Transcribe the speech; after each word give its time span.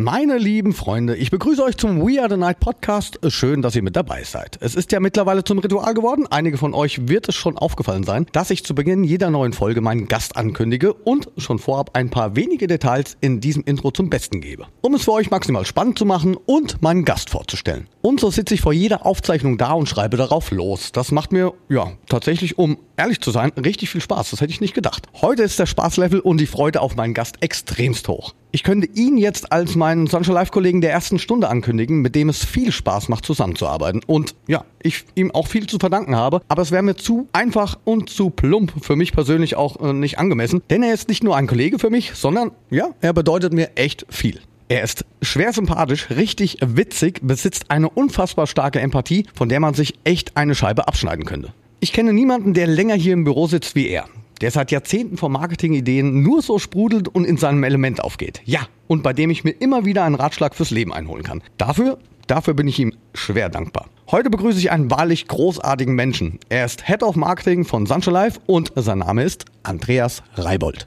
Meine 0.00 0.38
lieben 0.38 0.74
Freunde, 0.74 1.16
ich 1.16 1.32
begrüße 1.32 1.60
euch 1.60 1.76
zum 1.76 2.00
We 2.00 2.20
Are 2.20 2.30
the 2.30 2.36
Night 2.36 2.60
Podcast. 2.60 3.18
Schön, 3.26 3.62
dass 3.62 3.74
ihr 3.74 3.82
mit 3.82 3.96
dabei 3.96 4.22
seid. 4.22 4.56
Es 4.60 4.76
ist 4.76 4.92
ja 4.92 5.00
mittlerweile 5.00 5.42
zum 5.42 5.58
Ritual 5.58 5.92
geworden. 5.92 6.24
Einige 6.30 6.56
von 6.56 6.72
euch 6.72 7.08
wird 7.08 7.28
es 7.28 7.34
schon 7.34 7.58
aufgefallen 7.58 8.04
sein, 8.04 8.26
dass 8.30 8.50
ich 8.50 8.62
zu 8.64 8.76
Beginn 8.76 9.02
jeder 9.02 9.28
neuen 9.30 9.52
Folge 9.52 9.80
meinen 9.80 10.06
Gast 10.06 10.36
ankündige 10.36 10.92
und 10.92 11.32
schon 11.36 11.58
vorab 11.58 11.96
ein 11.96 12.10
paar 12.10 12.36
wenige 12.36 12.68
Details 12.68 13.16
in 13.20 13.40
diesem 13.40 13.64
Intro 13.64 13.90
zum 13.90 14.08
Besten 14.08 14.40
gebe. 14.40 14.68
Um 14.82 14.94
es 14.94 15.02
für 15.02 15.14
euch 15.14 15.32
maximal 15.32 15.66
spannend 15.66 15.98
zu 15.98 16.04
machen 16.04 16.36
und 16.46 16.80
meinen 16.80 17.04
Gast 17.04 17.30
vorzustellen. 17.30 17.88
Und 18.00 18.20
so 18.20 18.30
sitze 18.30 18.54
ich 18.54 18.60
vor 18.60 18.72
jeder 18.72 19.04
Aufzeichnung 19.04 19.58
da 19.58 19.72
und 19.72 19.88
schreibe 19.88 20.16
darauf 20.16 20.52
los. 20.52 20.92
Das 20.92 21.10
macht 21.10 21.32
mir, 21.32 21.54
ja, 21.68 21.90
tatsächlich, 22.08 22.56
um 22.56 22.78
ehrlich 22.96 23.20
zu 23.20 23.32
sein, 23.32 23.50
richtig 23.56 23.90
viel 23.90 24.00
Spaß. 24.00 24.30
Das 24.30 24.40
hätte 24.40 24.52
ich 24.52 24.60
nicht 24.60 24.74
gedacht. 24.74 25.08
Heute 25.20 25.42
ist 25.42 25.58
der 25.58 25.66
Spaßlevel 25.66 26.20
und 26.20 26.38
die 26.38 26.46
Freude 26.46 26.82
auf 26.82 26.94
meinen 26.94 27.14
Gast 27.14 27.42
extremst 27.42 28.06
hoch. 28.06 28.32
Ich 28.50 28.62
könnte 28.62 28.88
ihn 28.94 29.18
jetzt 29.18 29.52
als 29.52 29.76
meinen 29.76 30.06
Sunshine 30.06 30.34
Live 30.34 30.50
Kollegen 30.50 30.80
der 30.80 30.90
ersten 30.90 31.18
Stunde 31.18 31.50
ankündigen, 31.50 32.00
mit 32.00 32.14
dem 32.14 32.30
es 32.30 32.42
viel 32.42 32.72
Spaß 32.72 33.10
macht, 33.10 33.26
zusammenzuarbeiten. 33.26 34.00
Und 34.06 34.34
ja, 34.46 34.64
ich 34.82 35.04
ihm 35.14 35.30
auch 35.32 35.46
viel 35.46 35.66
zu 35.66 35.78
verdanken 35.78 36.16
habe. 36.16 36.40
Aber 36.48 36.62
es 36.62 36.70
wäre 36.70 36.82
mir 36.82 36.96
zu 36.96 37.28
einfach 37.32 37.78
und 37.84 38.08
zu 38.08 38.30
plump 38.30 38.72
für 38.82 38.96
mich 38.96 39.12
persönlich 39.12 39.56
auch 39.56 39.78
äh, 39.80 39.92
nicht 39.92 40.18
angemessen. 40.18 40.62
Denn 40.70 40.82
er 40.82 40.94
ist 40.94 41.10
nicht 41.10 41.22
nur 41.22 41.36
ein 41.36 41.46
Kollege 41.46 41.78
für 41.78 41.90
mich, 41.90 42.12
sondern 42.14 42.52
ja, 42.70 42.88
er 43.02 43.12
bedeutet 43.12 43.52
mir 43.52 43.70
echt 43.74 44.06
viel. 44.08 44.40
Er 44.70 44.82
ist 44.82 45.04
schwer 45.20 45.52
sympathisch, 45.52 46.08
richtig 46.08 46.56
witzig, 46.62 47.20
besitzt 47.22 47.70
eine 47.70 47.90
unfassbar 47.90 48.46
starke 48.46 48.80
Empathie, 48.80 49.26
von 49.34 49.50
der 49.50 49.60
man 49.60 49.74
sich 49.74 49.94
echt 50.04 50.38
eine 50.38 50.54
Scheibe 50.54 50.88
abschneiden 50.88 51.26
könnte. 51.26 51.52
Ich 51.80 51.92
kenne 51.92 52.14
niemanden, 52.14 52.54
der 52.54 52.66
länger 52.66 52.94
hier 52.94 53.12
im 53.12 53.24
Büro 53.24 53.46
sitzt 53.46 53.74
wie 53.74 53.88
er 53.88 54.06
der 54.40 54.50
seit 54.50 54.70
Jahrzehnten 54.70 55.16
vor 55.16 55.28
Marketingideen 55.28 56.22
nur 56.22 56.42
so 56.42 56.58
sprudelt 56.58 57.08
und 57.08 57.24
in 57.24 57.36
seinem 57.36 57.64
Element 57.64 58.02
aufgeht. 58.02 58.40
Ja, 58.44 58.60
und 58.86 59.02
bei 59.02 59.12
dem 59.12 59.30
ich 59.30 59.44
mir 59.44 59.50
immer 59.50 59.84
wieder 59.84 60.04
einen 60.04 60.14
Ratschlag 60.14 60.54
fürs 60.54 60.70
Leben 60.70 60.92
einholen 60.92 61.22
kann. 61.22 61.42
Dafür, 61.56 61.98
dafür 62.26 62.54
bin 62.54 62.68
ich 62.68 62.78
ihm 62.78 62.94
schwer 63.14 63.48
dankbar. 63.48 63.86
Heute 64.10 64.30
begrüße 64.30 64.58
ich 64.58 64.70
einen 64.70 64.90
wahrlich 64.90 65.28
großartigen 65.28 65.94
Menschen. 65.94 66.38
Er 66.48 66.64
ist 66.64 66.86
Head 66.86 67.02
of 67.02 67.14
Marketing 67.14 67.66
von 67.66 67.84
Sancho 67.84 68.10
Life 68.10 68.40
und 68.46 68.72
sein 68.74 69.00
Name 69.00 69.22
ist 69.22 69.44
Andreas 69.64 70.22
Reibold. 70.36 70.86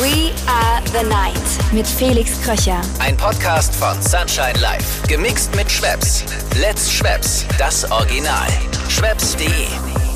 We 0.00 0.30
are 0.46 0.82
the 0.86 1.06
night 1.06 1.74
mit 1.74 1.86
Felix 1.86 2.40
Kröcher. 2.42 2.80
Ein 2.98 3.16
Podcast 3.18 3.74
von 3.74 4.00
Sunshine 4.00 4.58
Life. 4.58 5.06
Gemixt 5.06 5.54
mit 5.54 5.70
Schwepps. 5.70 6.24
Let's 6.58 6.90
Schwepps. 6.90 7.44
Das 7.58 7.90
Original. 7.90 8.48
Schwepps.de 8.88 10.11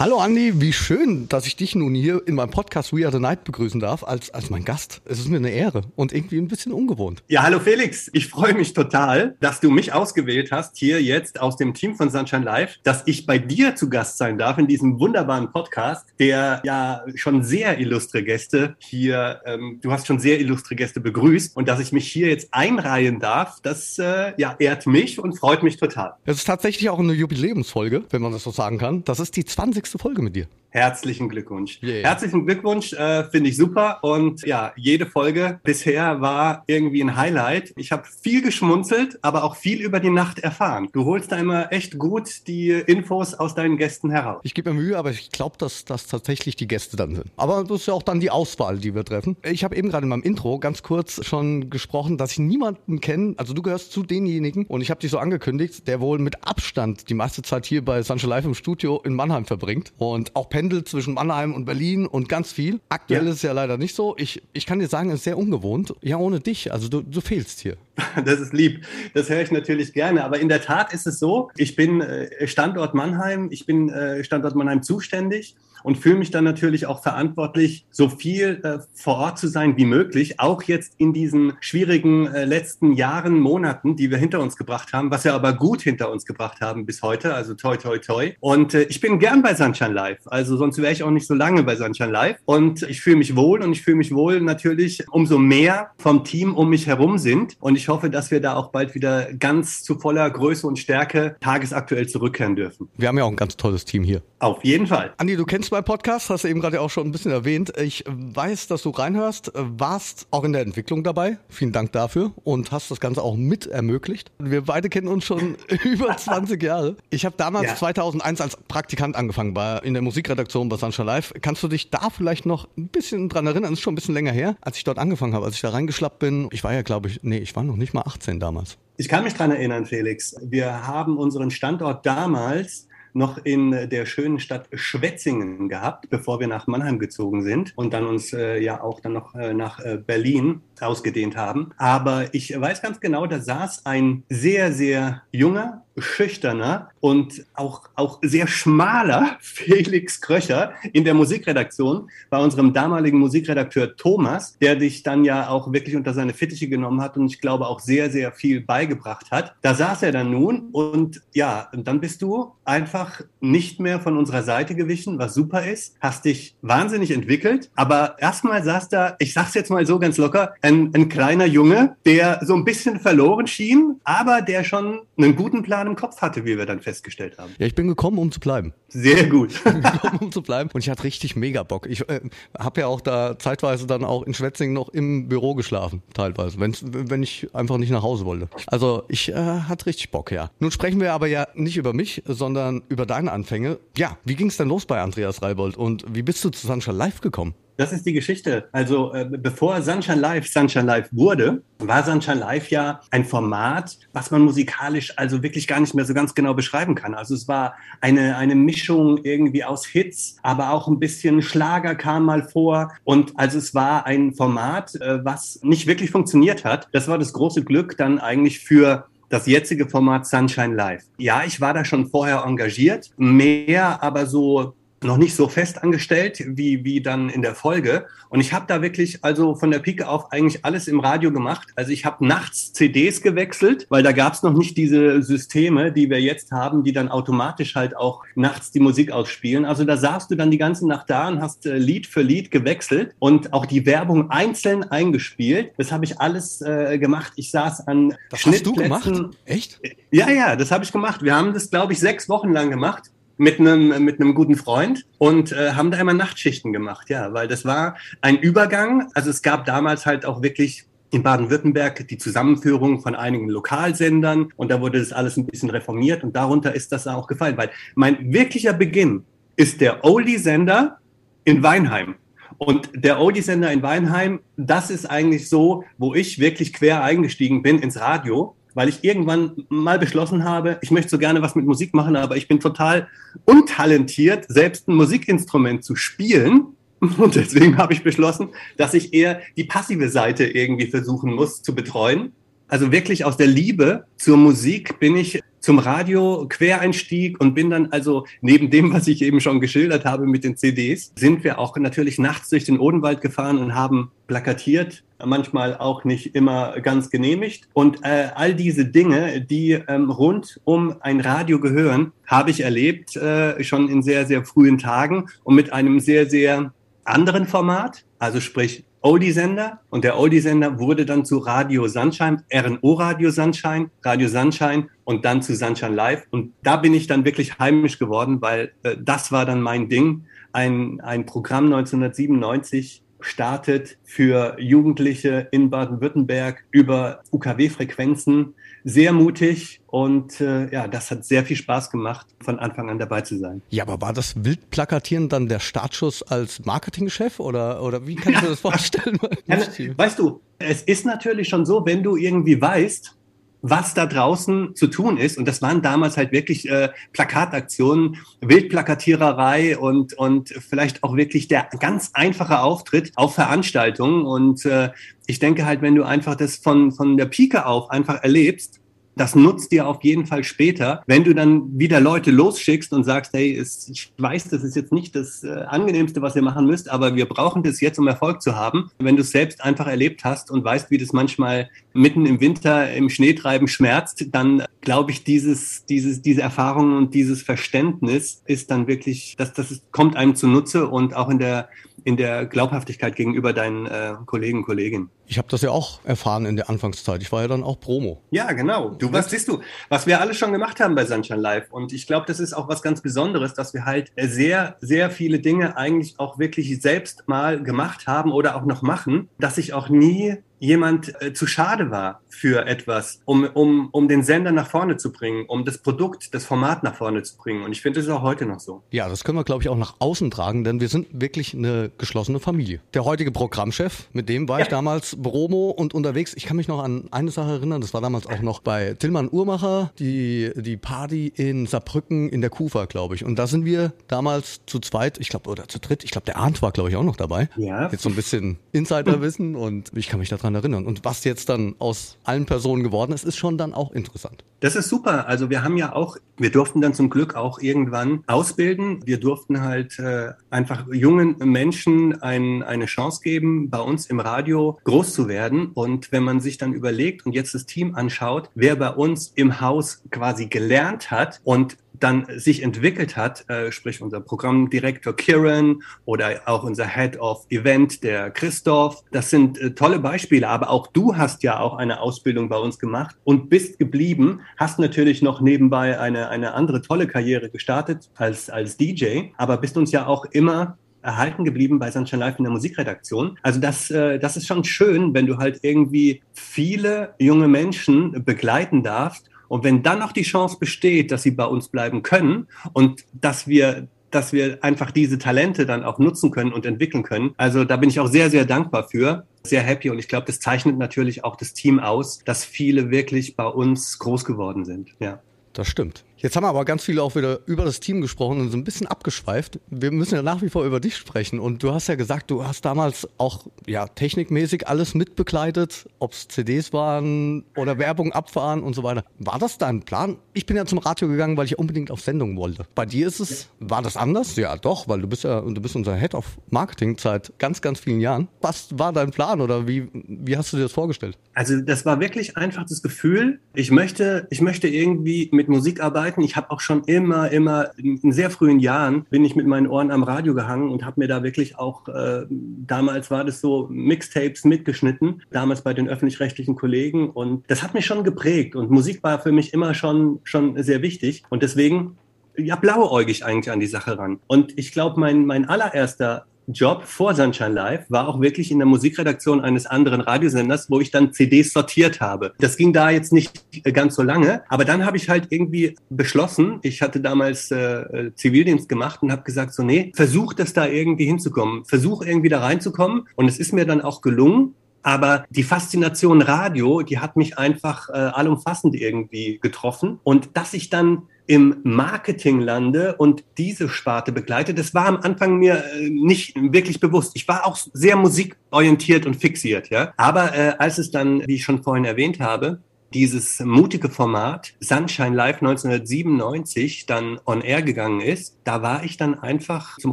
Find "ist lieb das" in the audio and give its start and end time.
68.40-69.28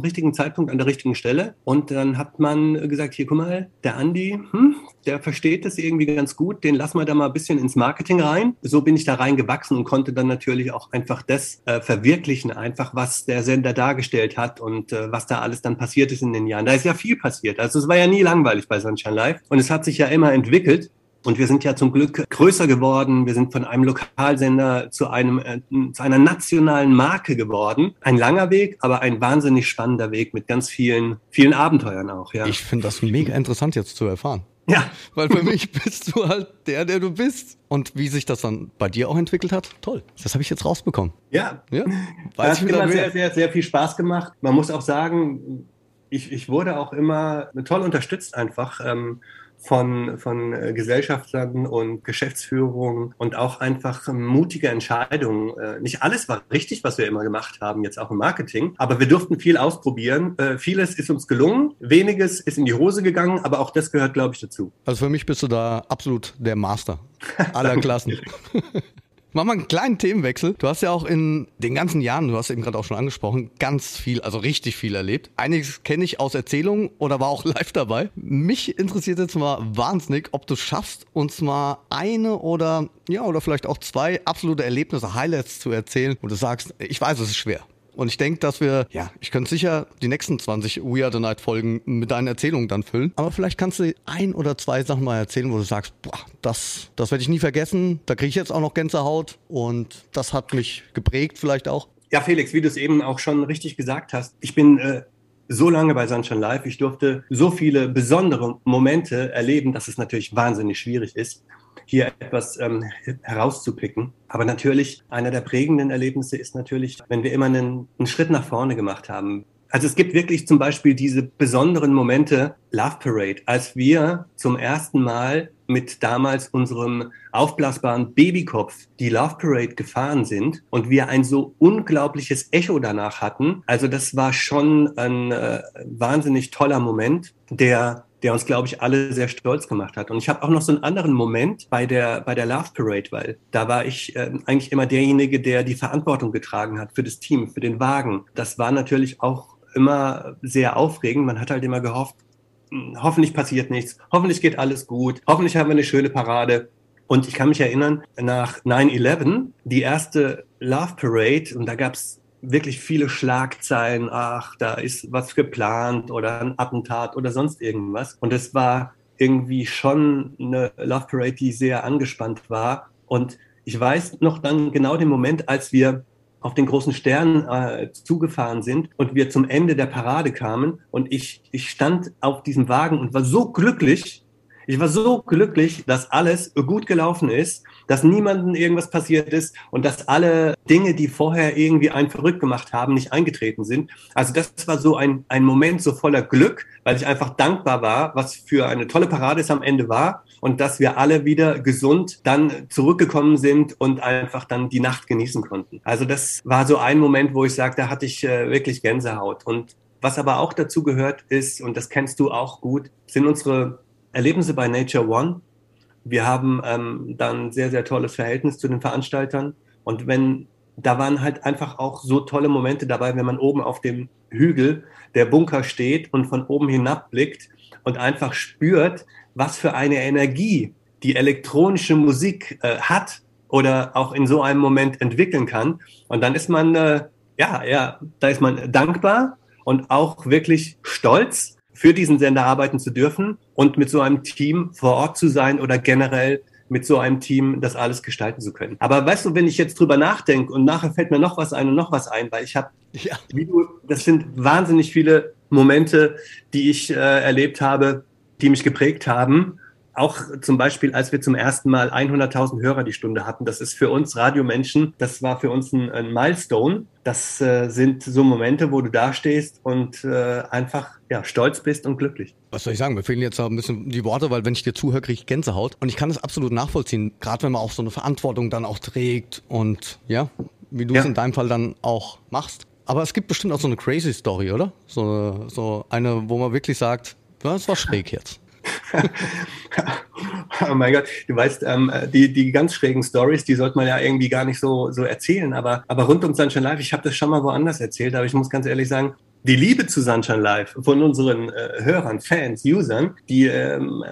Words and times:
richtigen 0.00 0.34
Zeitpunkt 0.34 0.70
an 0.70 0.78
der 0.78 0.86
richtigen 0.86 1.14
Stelle 1.14 1.54
und 1.64 1.90
dann 1.90 2.18
hat 2.18 2.38
man 2.38 2.88
gesagt, 2.88 3.14
hier 3.14 3.26
guck 3.26 3.38
mal, 3.38 3.70
der 3.84 3.96
Andi, 3.96 4.40
hm, 4.50 4.76
der 5.06 5.20
versteht 5.20 5.64
das 5.64 5.78
irgendwie 5.78 6.06
ganz 6.06 6.36
gut, 6.36 6.64
den 6.64 6.74
lassen 6.74 6.98
wir 6.98 7.04
da 7.04 7.14
mal 7.14 7.26
ein 7.26 7.32
bisschen 7.32 7.58
ins 7.58 7.76
Marketing 7.76 8.20
rein. 8.20 8.56
So 8.62 8.82
bin 8.82 8.96
ich 8.96 9.04
da 9.04 9.14
reingewachsen 9.14 9.76
und 9.76 9.84
konnte 9.84 10.12
dann 10.12 10.26
natürlich 10.26 10.72
auch 10.72 10.92
einfach 10.92 11.22
das 11.22 11.62
äh, 11.66 11.80
verwirklichen, 11.80 12.50
einfach 12.50 12.94
was 12.94 13.24
der 13.24 13.42
Sender 13.42 13.72
dargestellt 13.72 14.36
hat 14.36 14.60
und 14.60 14.92
äh, 14.92 15.12
was 15.12 15.26
da 15.26 15.40
alles 15.40 15.62
dann 15.62 15.76
passiert 15.76 16.12
ist 16.12 16.22
in 16.22 16.32
den 16.32 16.46
Jahren. 16.46 16.66
Da 16.66 16.72
ist 16.72 16.84
ja 16.84 16.94
viel 16.94 17.16
passiert. 17.16 17.60
Also 17.60 17.78
es 17.78 17.88
war 17.88 17.96
ja 17.96 18.06
nie 18.06 18.22
langweilig 18.22 18.68
bei 18.68 18.80
Sunshine 18.80 19.14
Live 19.14 19.40
und 19.48 19.58
es 19.58 19.70
hat 19.70 19.84
sich 19.84 19.98
ja 19.98 20.06
immer 20.06 20.32
entwickelt. 20.32 20.90
Und 21.26 21.38
wir 21.38 21.48
sind 21.48 21.64
ja 21.64 21.74
zum 21.74 21.92
Glück 21.92 22.24
größer 22.30 22.68
geworden. 22.68 23.26
Wir 23.26 23.34
sind 23.34 23.52
von 23.52 23.64
einem 23.64 23.82
Lokalsender 23.82 24.92
zu 24.92 25.08
einem 25.08 25.40
äh, 25.40 25.60
zu 25.92 26.02
einer 26.02 26.18
nationalen 26.18 26.94
Marke 26.94 27.34
geworden. 27.34 27.96
Ein 28.00 28.16
langer 28.16 28.50
Weg, 28.50 28.76
aber 28.80 29.02
ein 29.02 29.20
wahnsinnig 29.20 29.68
spannender 29.68 30.12
Weg 30.12 30.34
mit 30.34 30.46
ganz 30.46 30.68
vielen 30.68 31.16
vielen 31.30 31.52
Abenteuern 31.52 32.10
auch. 32.10 32.32
Ja. 32.32 32.46
Ich 32.46 32.62
finde 32.62 32.84
das 32.84 33.02
mega 33.02 33.34
interessant 33.34 33.74
jetzt 33.74 33.96
zu 33.96 34.06
erfahren. 34.06 34.44
Ja. 34.68 34.88
Weil 35.16 35.28
für 35.28 35.42
mich 35.42 35.72
bist 35.72 36.14
du 36.14 36.28
halt 36.28 36.46
der, 36.68 36.84
der 36.84 37.00
du 37.00 37.10
bist. 37.10 37.58
Und 37.66 37.92
wie 37.96 38.06
sich 38.06 38.24
das 38.24 38.42
dann 38.42 38.70
bei 38.78 38.88
dir 38.88 39.08
auch 39.08 39.16
entwickelt 39.16 39.50
hat, 39.50 39.70
toll. 39.80 40.04
Das 40.22 40.34
habe 40.34 40.42
ich 40.42 40.50
jetzt 40.50 40.64
rausbekommen. 40.64 41.12
Ja. 41.30 41.62
ja. 41.72 41.84
Weiß 42.36 42.60
das 42.60 42.60
hat 42.60 42.68
immer 42.68 42.88
sehr, 42.88 43.10
sehr, 43.10 43.32
sehr 43.32 43.50
viel 43.50 43.64
Spaß 43.64 43.96
gemacht. 43.96 44.32
Man 44.40 44.54
muss 44.54 44.70
auch 44.70 44.80
sagen, 44.80 45.66
ich, 46.08 46.30
ich 46.30 46.48
wurde 46.48 46.78
auch 46.78 46.92
immer 46.92 47.50
toll 47.64 47.80
unterstützt 47.80 48.36
einfach. 48.36 48.80
Ähm, 48.84 49.20
von, 49.66 50.18
von 50.18 50.52
äh, 50.52 50.72
Gesellschaftern 50.72 51.66
und 51.66 52.04
Geschäftsführung 52.04 53.14
und 53.18 53.34
auch 53.36 53.60
einfach 53.60 54.06
mutige 54.12 54.68
Entscheidungen. 54.68 55.58
Äh, 55.58 55.80
nicht 55.80 56.02
alles 56.02 56.28
war 56.28 56.42
richtig, 56.52 56.84
was 56.84 56.98
wir 56.98 57.06
immer 57.06 57.24
gemacht 57.24 57.60
haben, 57.60 57.84
jetzt 57.84 57.98
auch 57.98 58.10
im 58.10 58.18
Marketing, 58.18 58.74
aber 58.78 59.00
wir 59.00 59.08
durften 59.08 59.38
viel 59.40 59.56
ausprobieren. 59.56 60.38
Äh, 60.38 60.58
vieles 60.58 60.98
ist 60.98 61.10
uns 61.10 61.26
gelungen, 61.26 61.74
weniges 61.80 62.40
ist 62.40 62.58
in 62.58 62.64
die 62.64 62.74
Hose 62.74 63.02
gegangen, 63.02 63.40
aber 63.44 63.60
auch 63.60 63.70
das 63.70 63.90
gehört, 63.90 64.14
glaube 64.14 64.34
ich, 64.34 64.40
dazu. 64.40 64.72
Also 64.84 65.04
für 65.04 65.10
mich 65.10 65.26
bist 65.26 65.42
du 65.42 65.48
da 65.48 65.78
absolut 65.88 66.34
der 66.38 66.56
Master 66.56 66.98
aller 67.52 67.76
Klassen. 67.76 68.18
Machen 69.36 69.48
wir 69.48 69.52
einen 69.52 69.68
kleinen 69.68 69.98
Themenwechsel. 69.98 70.54
Du 70.54 70.66
hast 70.66 70.80
ja 70.80 70.90
auch 70.90 71.04
in 71.04 71.46
den 71.58 71.74
ganzen 71.74 72.00
Jahren, 72.00 72.28
du 72.28 72.38
hast 72.38 72.48
eben 72.48 72.62
gerade 72.62 72.78
auch 72.78 72.84
schon 72.84 72.96
angesprochen, 72.96 73.50
ganz 73.58 73.98
viel, 73.98 74.22
also 74.22 74.38
richtig 74.38 74.76
viel 74.76 74.94
erlebt. 74.94 75.30
Einiges 75.36 75.82
kenne 75.82 76.04
ich 76.04 76.20
aus 76.20 76.34
Erzählungen 76.34 76.88
oder 76.96 77.20
war 77.20 77.28
auch 77.28 77.44
live 77.44 77.70
dabei. 77.70 78.08
Mich 78.14 78.78
interessiert 78.78 79.18
jetzt 79.18 79.36
mal 79.36 79.58
wahnsinnig, 79.60 80.28
ob 80.32 80.46
du 80.46 80.56
schaffst, 80.56 81.04
uns 81.12 81.42
mal 81.42 81.80
eine 81.90 82.38
oder 82.38 82.88
ja, 83.10 83.24
oder 83.24 83.42
vielleicht 83.42 83.66
auch 83.66 83.76
zwei 83.76 84.24
absolute 84.24 84.64
Erlebnisse, 84.64 85.12
Highlights 85.12 85.60
zu 85.60 85.70
erzählen, 85.70 86.16
wo 86.22 86.28
du 86.28 86.34
sagst, 86.34 86.74
ich 86.78 86.98
weiß, 86.98 87.20
es 87.20 87.28
ist 87.28 87.36
schwer. 87.36 87.60
Und 87.96 88.08
ich 88.08 88.18
denke, 88.18 88.38
dass 88.40 88.60
wir, 88.60 88.86
ja, 88.90 89.10
ich 89.20 89.30
könnte 89.30 89.48
sicher 89.48 89.86
die 90.02 90.08
nächsten 90.08 90.38
20 90.38 90.84
We 90.84 91.02
Are 91.02 91.10
the 91.10 91.18
Night 91.18 91.40
Folgen 91.40 91.80
mit 91.86 92.10
deinen 92.10 92.26
Erzählungen 92.26 92.68
dann 92.68 92.82
füllen. 92.82 93.12
Aber 93.16 93.32
vielleicht 93.32 93.56
kannst 93.56 93.78
du 93.78 93.94
ein 94.04 94.34
oder 94.34 94.58
zwei 94.58 94.82
Sachen 94.84 95.02
mal 95.02 95.16
erzählen, 95.16 95.50
wo 95.50 95.56
du 95.56 95.62
sagst, 95.62 95.94
boah, 96.02 96.18
das, 96.42 96.90
das 96.94 97.10
werde 97.10 97.22
ich 97.22 97.28
nie 97.28 97.38
vergessen. 97.38 98.00
Da 98.04 98.14
kriege 98.14 98.28
ich 98.28 98.34
jetzt 98.34 98.52
auch 98.52 98.60
noch 98.60 98.74
Gänsehaut 98.74 99.38
und 99.48 100.04
das 100.12 100.34
hat 100.34 100.52
mich 100.52 100.84
geprägt 100.92 101.38
vielleicht 101.38 101.68
auch. 101.68 101.88
Ja, 102.12 102.20
Felix, 102.20 102.52
wie 102.52 102.60
du 102.60 102.68
es 102.68 102.76
eben 102.76 103.00
auch 103.00 103.18
schon 103.18 103.42
richtig 103.44 103.76
gesagt 103.76 104.12
hast, 104.12 104.36
ich 104.40 104.54
bin 104.54 104.78
äh, 104.78 105.02
so 105.48 105.70
lange 105.70 105.94
bei 105.94 106.06
Sunshine 106.06 106.40
Live. 106.40 106.66
Ich 106.66 106.76
durfte 106.76 107.24
so 107.30 107.50
viele 107.50 107.88
besondere 107.88 108.60
Momente 108.64 109.32
erleben, 109.32 109.72
dass 109.72 109.88
es 109.88 109.96
natürlich 109.96 110.36
wahnsinnig 110.36 110.78
schwierig 110.78 111.16
ist 111.16 111.44
hier 111.84 112.12
etwas 112.18 112.58
ähm, 112.58 112.84
herauszupicken. 113.22 114.12
Aber 114.28 114.44
natürlich, 114.44 115.02
einer 115.08 115.30
der 115.30 115.40
prägenden 115.40 115.90
Erlebnisse 115.90 116.36
ist 116.36 116.54
natürlich, 116.54 116.98
wenn 117.08 117.22
wir 117.22 117.32
immer 117.32 117.46
einen, 117.46 117.88
einen 117.98 118.06
Schritt 118.06 118.30
nach 118.30 118.44
vorne 118.44 118.76
gemacht 118.76 119.08
haben. 119.08 119.44
Also 119.70 119.86
es 119.86 119.94
gibt 119.94 120.14
wirklich 120.14 120.46
zum 120.46 120.58
Beispiel 120.58 120.94
diese 120.94 121.22
besonderen 121.22 121.92
Momente, 121.92 122.54
Love 122.70 122.96
Parade, 123.00 123.42
als 123.46 123.74
wir 123.74 124.26
zum 124.36 124.56
ersten 124.56 125.02
Mal 125.02 125.50
mit 125.66 126.02
damals 126.02 126.48
unserem 126.48 127.12
aufblasbaren 127.32 128.14
Babykopf 128.14 128.86
die 129.00 129.08
Love 129.08 129.36
Parade 129.38 129.74
gefahren 129.74 130.24
sind 130.24 130.62
und 130.70 130.88
wir 130.88 131.08
ein 131.08 131.24
so 131.24 131.54
unglaubliches 131.58 132.48
Echo 132.52 132.78
danach 132.78 133.20
hatten. 133.20 133.62
Also 133.66 133.88
das 133.88 134.14
war 134.14 134.32
schon 134.32 134.96
ein 134.96 135.32
äh, 135.32 135.62
wahnsinnig 135.84 136.52
toller 136.52 136.78
Moment, 136.78 137.34
der 137.50 138.04
der 138.26 138.32
uns, 138.32 138.44
glaube 138.44 138.66
ich, 138.66 138.82
alle 138.82 139.12
sehr 139.12 139.28
stolz 139.28 139.68
gemacht 139.68 139.96
hat. 139.96 140.10
Und 140.10 140.18
ich 140.18 140.28
habe 140.28 140.42
auch 140.42 140.48
noch 140.48 140.60
so 140.60 140.72
einen 140.72 140.82
anderen 140.82 141.12
Moment 141.12 141.70
bei 141.70 141.86
der, 141.86 142.22
bei 142.22 142.34
der 142.34 142.44
Love 142.44 142.70
Parade, 142.74 143.12
weil 143.12 143.38
da 143.52 143.68
war 143.68 143.84
ich 143.84 144.16
äh, 144.16 144.32
eigentlich 144.46 144.72
immer 144.72 144.84
derjenige, 144.84 145.38
der 145.38 145.62
die 145.62 145.76
Verantwortung 145.76 146.32
getragen 146.32 146.80
hat 146.80 146.90
für 146.92 147.04
das 147.04 147.20
Team, 147.20 147.52
für 147.52 147.60
den 147.60 147.78
Wagen. 147.78 148.24
Das 148.34 148.58
war 148.58 148.72
natürlich 148.72 149.22
auch 149.22 149.56
immer 149.76 150.34
sehr 150.42 150.76
aufregend. 150.76 151.24
Man 151.24 151.38
hat 151.38 151.52
halt 151.52 151.62
immer 151.62 151.80
gehofft, 151.80 152.16
hm, 152.72 153.00
hoffentlich 153.00 153.32
passiert 153.32 153.70
nichts, 153.70 153.96
hoffentlich 154.10 154.40
geht 154.40 154.58
alles 154.58 154.88
gut, 154.88 155.22
hoffentlich 155.28 155.56
haben 155.56 155.68
wir 155.68 155.74
eine 155.74 155.84
schöne 155.84 156.10
Parade. 156.10 156.68
Und 157.06 157.28
ich 157.28 157.34
kann 157.34 157.48
mich 157.48 157.60
erinnern, 157.60 158.02
nach 158.20 158.58
9-11, 158.64 159.50
die 159.62 159.82
erste 159.82 160.46
Love 160.58 160.96
Parade, 160.96 161.56
und 161.56 161.66
da 161.66 161.76
gab 161.76 161.94
es 161.94 162.20
wirklich 162.42 162.80
viele 162.80 163.08
Schlagzeilen, 163.08 164.08
ach, 164.10 164.56
da 164.56 164.74
ist 164.74 165.10
was 165.12 165.34
geplant 165.34 166.10
oder 166.10 166.40
ein 166.40 166.54
Attentat 166.58 167.16
oder 167.16 167.30
sonst 167.30 167.60
irgendwas. 167.60 168.16
Und 168.20 168.32
es 168.32 168.54
war 168.54 168.94
irgendwie 169.18 169.66
schon 169.66 170.34
eine 170.38 170.72
Love 170.76 171.06
Parade, 171.10 171.32
die 171.32 171.52
sehr 171.52 171.84
angespannt 171.84 172.48
war. 172.48 172.90
Und 173.06 173.38
ich 173.64 173.78
weiß 173.78 174.20
noch 174.20 174.38
dann 174.38 174.72
genau 174.72 174.96
den 174.96 175.08
Moment, 175.08 175.48
als 175.48 175.72
wir 175.72 176.04
auf 176.40 176.54
den 176.54 176.66
großen 176.66 176.92
Stern 176.92 177.48
äh, 177.48 177.92
zugefahren 177.92 178.62
sind 178.62 178.90
und 178.96 179.14
wir 179.14 179.30
zum 179.30 179.48
Ende 179.48 179.74
der 179.74 179.86
Parade 179.86 180.32
kamen 180.32 180.80
und 180.92 181.12
ich, 181.12 181.42
ich 181.50 181.70
stand 181.70 182.12
auf 182.20 182.44
diesem 182.44 182.68
Wagen 182.68 183.00
und 183.00 183.12
war 183.14 183.24
so 183.24 183.50
glücklich. 183.50 184.24
Ich 184.68 184.78
war 184.78 184.88
so 184.88 185.22
glücklich, 185.22 185.84
dass 185.86 186.10
alles 186.10 186.54
gut 186.54 186.86
gelaufen 186.86 187.30
ist, 187.30 187.64
dass 187.86 188.02
niemandem 188.02 188.54
irgendwas 188.54 188.90
passiert 188.90 189.32
ist 189.32 189.54
und 189.70 189.84
dass 189.84 190.08
alle 190.08 190.54
Dinge, 190.68 190.94
die 190.94 191.08
vorher 191.08 191.56
irgendwie 191.56 191.90
einen 191.90 192.10
verrückt 192.10 192.40
gemacht 192.40 192.72
haben, 192.72 192.94
nicht 192.94 193.12
eingetreten 193.12 193.64
sind. 193.64 193.90
Also 194.14 194.32
das 194.32 194.52
war 194.66 194.78
so 194.78 194.96
ein, 194.96 195.24
ein 195.28 195.44
Moment 195.44 195.82
so 195.82 195.92
voller 195.92 196.22
Glück, 196.22 196.66
weil 196.84 196.96
ich 196.96 197.06
einfach 197.06 197.30
dankbar 197.30 197.82
war, 197.82 198.14
was 198.14 198.34
für 198.34 198.66
eine 198.66 198.86
tolle 198.86 199.06
Parade 199.06 199.40
es 199.40 199.50
am 199.50 199.62
Ende 199.62 199.88
war 199.88 200.24
und 200.40 200.60
dass 200.60 200.80
wir 200.80 200.98
alle 200.98 201.24
wieder 201.24 201.58
gesund 201.58 202.20
dann 202.24 202.68
zurückgekommen 202.68 203.36
sind 203.36 203.80
und 203.80 204.00
einfach 204.00 204.44
dann 204.44 204.68
die 204.68 204.80
Nacht 204.80 205.06
genießen 205.06 205.42
konnten. 205.42 205.80
Also 205.84 206.04
das 206.04 206.42
war 206.44 206.66
so 206.66 206.78
ein 206.78 206.98
Moment, 206.98 207.34
wo 207.34 207.44
ich 207.44 207.54
sage, 207.54 207.74
da 207.76 207.88
hatte 207.88 208.06
ich 208.06 208.24
äh, 208.24 208.50
wirklich 208.50 208.82
Gänsehaut. 208.82 209.46
Und 209.46 209.76
was 210.00 210.18
aber 210.18 210.38
auch 210.38 210.52
dazu 210.52 210.82
gehört 210.82 211.24
ist, 211.28 211.60
und 211.60 211.76
das 211.76 211.88
kennst 211.88 212.20
du 212.20 212.30
auch 212.30 212.60
gut, 212.60 212.90
sind 213.06 213.26
unsere 213.26 213.80
Erlebnisse 214.12 214.54
bei 214.54 214.68
Nature 214.68 215.08
One. 215.08 215.40
Wir 216.08 216.24
haben 216.24 216.62
ähm, 216.64 217.14
dann 217.16 217.50
sehr, 217.50 217.70
sehr 217.70 217.84
tolles 217.84 218.14
Verhältnis 218.14 218.58
zu 218.58 218.68
den 218.68 218.80
Veranstaltern. 218.80 219.54
Und 219.82 220.06
wenn, 220.06 220.46
da 220.76 220.98
waren 220.98 221.20
halt 221.20 221.44
einfach 221.44 221.80
auch 221.80 222.02
so 222.02 222.20
tolle 222.20 222.48
Momente 222.48 222.86
dabei, 222.86 223.16
wenn 223.16 223.26
man 223.26 223.38
oben 223.38 223.60
auf 223.60 223.80
dem 223.80 224.08
Hügel 224.30 224.84
der 225.16 225.24
Bunker 225.24 225.64
steht 225.64 226.12
und 226.12 226.26
von 226.26 226.46
oben 226.46 226.68
hinabblickt 226.68 227.48
und 227.82 227.98
einfach 227.98 228.34
spürt, 228.34 229.04
was 229.34 229.58
für 229.58 229.74
eine 229.74 229.96
Energie 229.96 230.74
die 231.02 231.16
elektronische 231.16 231.96
Musik 231.96 232.60
äh, 232.62 232.78
hat 232.78 233.22
oder 233.48 233.96
auch 233.96 234.12
in 234.12 234.28
so 234.28 234.42
einem 234.42 234.60
Moment 234.60 235.00
entwickeln 235.00 235.46
kann. 235.46 235.80
Und 236.06 236.20
dann 236.20 236.36
ist 236.36 236.48
man, 236.48 236.74
äh, 236.76 237.04
ja, 237.36 237.64
ja, 237.64 237.98
da 238.20 238.28
ist 238.28 238.40
man 238.40 238.70
dankbar 238.70 239.38
und 239.64 239.90
auch 239.90 240.26
wirklich 240.26 240.78
stolz, 240.82 241.55
für 241.76 241.92
diesen 241.92 242.18
Sender 242.18 242.46
arbeiten 242.46 242.78
zu 242.78 242.90
dürfen 242.90 243.36
und 243.54 243.76
mit 243.76 243.90
so 243.90 244.00
einem 244.00 244.22
Team 244.22 244.70
vor 244.72 244.94
Ort 244.94 245.18
zu 245.18 245.28
sein 245.28 245.60
oder 245.60 245.76
generell 245.76 246.40
mit 246.70 246.86
so 246.86 246.98
einem 246.98 247.20
Team 247.20 247.60
das 247.60 247.76
alles 247.76 248.02
gestalten 248.02 248.40
zu 248.40 248.54
können. 248.54 248.76
Aber 248.78 249.04
weißt 249.04 249.26
du, 249.26 249.34
wenn 249.34 249.46
ich 249.46 249.58
jetzt 249.58 249.78
drüber 249.78 249.98
nachdenke 249.98 250.52
und 250.54 250.64
nachher 250.64 250.90
fällt 250.92 251.10
mir 251.10 251.18
noch 251.18 251.36
was 251.36 251.52
ein 251.52 251.68
und 251.68 251.74
noch 251.74 251.92
was 251.92 252.08
ein, 252.08 252.32
weil 252.32 252.44
ich 252.44 252.56
habe, 252.56 252.70
ja. 252.92 253.16
das 253.86 254.04
sind 254.04 254.24
wahnsinnig 254.36 254.90
viele 254.90 255.34
Momente, 255.50 256.16
die 256.54 256.70
ich 256.70 256.90
äh, 256.90 256.94
erlebt 256.94 257.60
habe, 257.60 258.04
die 258.40 258.48
mich 258.48 258.64
geprägt 258.64 259.06
haben. 259.06 259.60
Auch 259.92 260.16
zum 260.40 260.56
Beispiel, 260.56 260.94
als 260.94 261.12
wir 261.12 261.20
zum 261.20 261.34
ersten 261.34 261.68
Mal 261.70 261.90
100.000 261.90 262.62
Hörer 262.62 262.84
die 262.84 262.94
Stunde 262.94 263.26
hatten. 263.26 263.44
Das 263.44 263.60
ist 263.60 263.74
für 263.74 263.90
uns 263.90 264.16
Radiomenschen, 264.16 264.94
das 264.96 265.22
war 265.22 265.38
für 265.38 265.50
uns 265.50 265.72
ein, 265.74 265.90
ein 265.90 266.12
Milestone. 266.12 266.86
Das 267.06 267.40
äh, 267.40 267.68
sind 267.68 268.02
so 268.02 268.24
Momente, 268.24 268.72
wo 268.72 268.80
du 268.80 268.90
dastehst 268.90 269.60
und 269.62 270.02
äh, 270.02 270.42
einfach 270.50 270.98
ja, 271.08 271.22
stolz 271.22 271.60
bist 271.60 271.86
und 271.86 271.98
glücklich. 271.98 272.34
Was 272.50 272.64
soll 272.64 272.72
ich 272.72 272.80
sagen? 272.80 272.96
Mir 272.96 273.04
fehlen 273.04 273.20
jetzt 273.20 273.38
ein 273.38 273.54
bisschen 273.54 273.88
die 273.90 274.02
Worte, 274.02 274.28
weil 274.30 274.44
wenn 274.44 274.54
ich 274.54 274.64
dir 274.64 274.74
zuhöre, 274.74 275.02
kriege 275.02 275.20
ich 275.20 275.26
Gänsehaut. 275.26 275.76
Und 275.78 275.88
ich 275.88 275.94
kann 275.94 276.08
das 276.08 276.18
absolut 276.18 276.50
nachvollziehen, 276.50 277.12
gerade 277.20 277.44
wenn 277.44 277.52
man 277.52 277.62
auch 277.62 277.70
so 277.70 277.80
eine 277.80 277.92
Verantwortung 277.92 278.50
dann 278.50 278.64
auch 278.64 278.80
trägt 278.80 279.44
und 279.46 280.00
ja, 280.08 280.30
wie 280.72 280.84
du 280.84 280.94
es 280.94 281.04
ja. 281.04 281.06
in 281.06 281.14
deinem 281.14 281.32
Fall 281.32 281.46
dann 281.46 281.76
auch 281.80 282.18
machst. 282.30 282.66
Aber 282.86 283.04
es 283.04 283.14
gibt 283.14 283.28
bestimmt 283.28 283.52
auch 283.52 283.60
so 283.60 283.68
eine 283.68 283.76
crazy 283.76 284.12
Story, 284.12 284.50
oder? 284.50 284.72
So, 284.88 285.44
so 285.46 285.86
eine, 285.90 286.28
wo 286.28 286.38
man 286.38 286.52
wirklich 286.52 286.76
sagt, 286.76 287.14
das 287.38 287.68
war 287.68 287.76
schräg 287.76 288.10
jetzt. 288.10 288.40
Oh 290.70 290.74
mein 290.74 290.92
Gott, 290.92 291.04
du 291.26 291.36
weißt, 291.36 291.62
ähm, 291.66 291.90
die, 292.12 292.32
die 292.32 292.52
ganz 292.52 292.74
schrägen 292.74 293.02
Stories, 293.02 293.44
die 293.44 293.54
sollte 293.54 293.76
man 293.76 293.86
ja 293.86 293.98
irgendwie 293.98 294.28
gar 294.28 294.44
nicht 294.44 294.60
so, 294.60 294.90
so 294.90 295.02
erzählen. 295.04 295.52
Aber, 295.52 295.84
aber 295.88 296.04
rund 296.04 296.24
um 296.24 296.34
Sunshine 296.34 296.64
Live, 296.64 296.80
ich 296.80 296.92
habe 296.92 297.02
das 297.02 297.14
schon 297.14 297.30
mal 297.30 297.42
woanders 297.42 297.80
erzählt, 297.80 298.14
aber 298.14 298.24
ich 298.24 298.34
muss 298.34 298.50
ganz 298.50 298.66
ehrlich 298.66 298.88
sagen, 298.88 299.14
die 299.42 299.56
Liebe 299.56 299.86
zu 299.86 300.00
Sunshine 300.00 300.40
Live 300.40 300.74
von 300.82 301.02
unseren 301.02 301.50
äh, 301.50 301.84
Hörern, 301.84 302.20
Fans, 302.20 302.64
Usern, 302.64 303.14
die 303.28 303.46
ähm, 303.46 304.04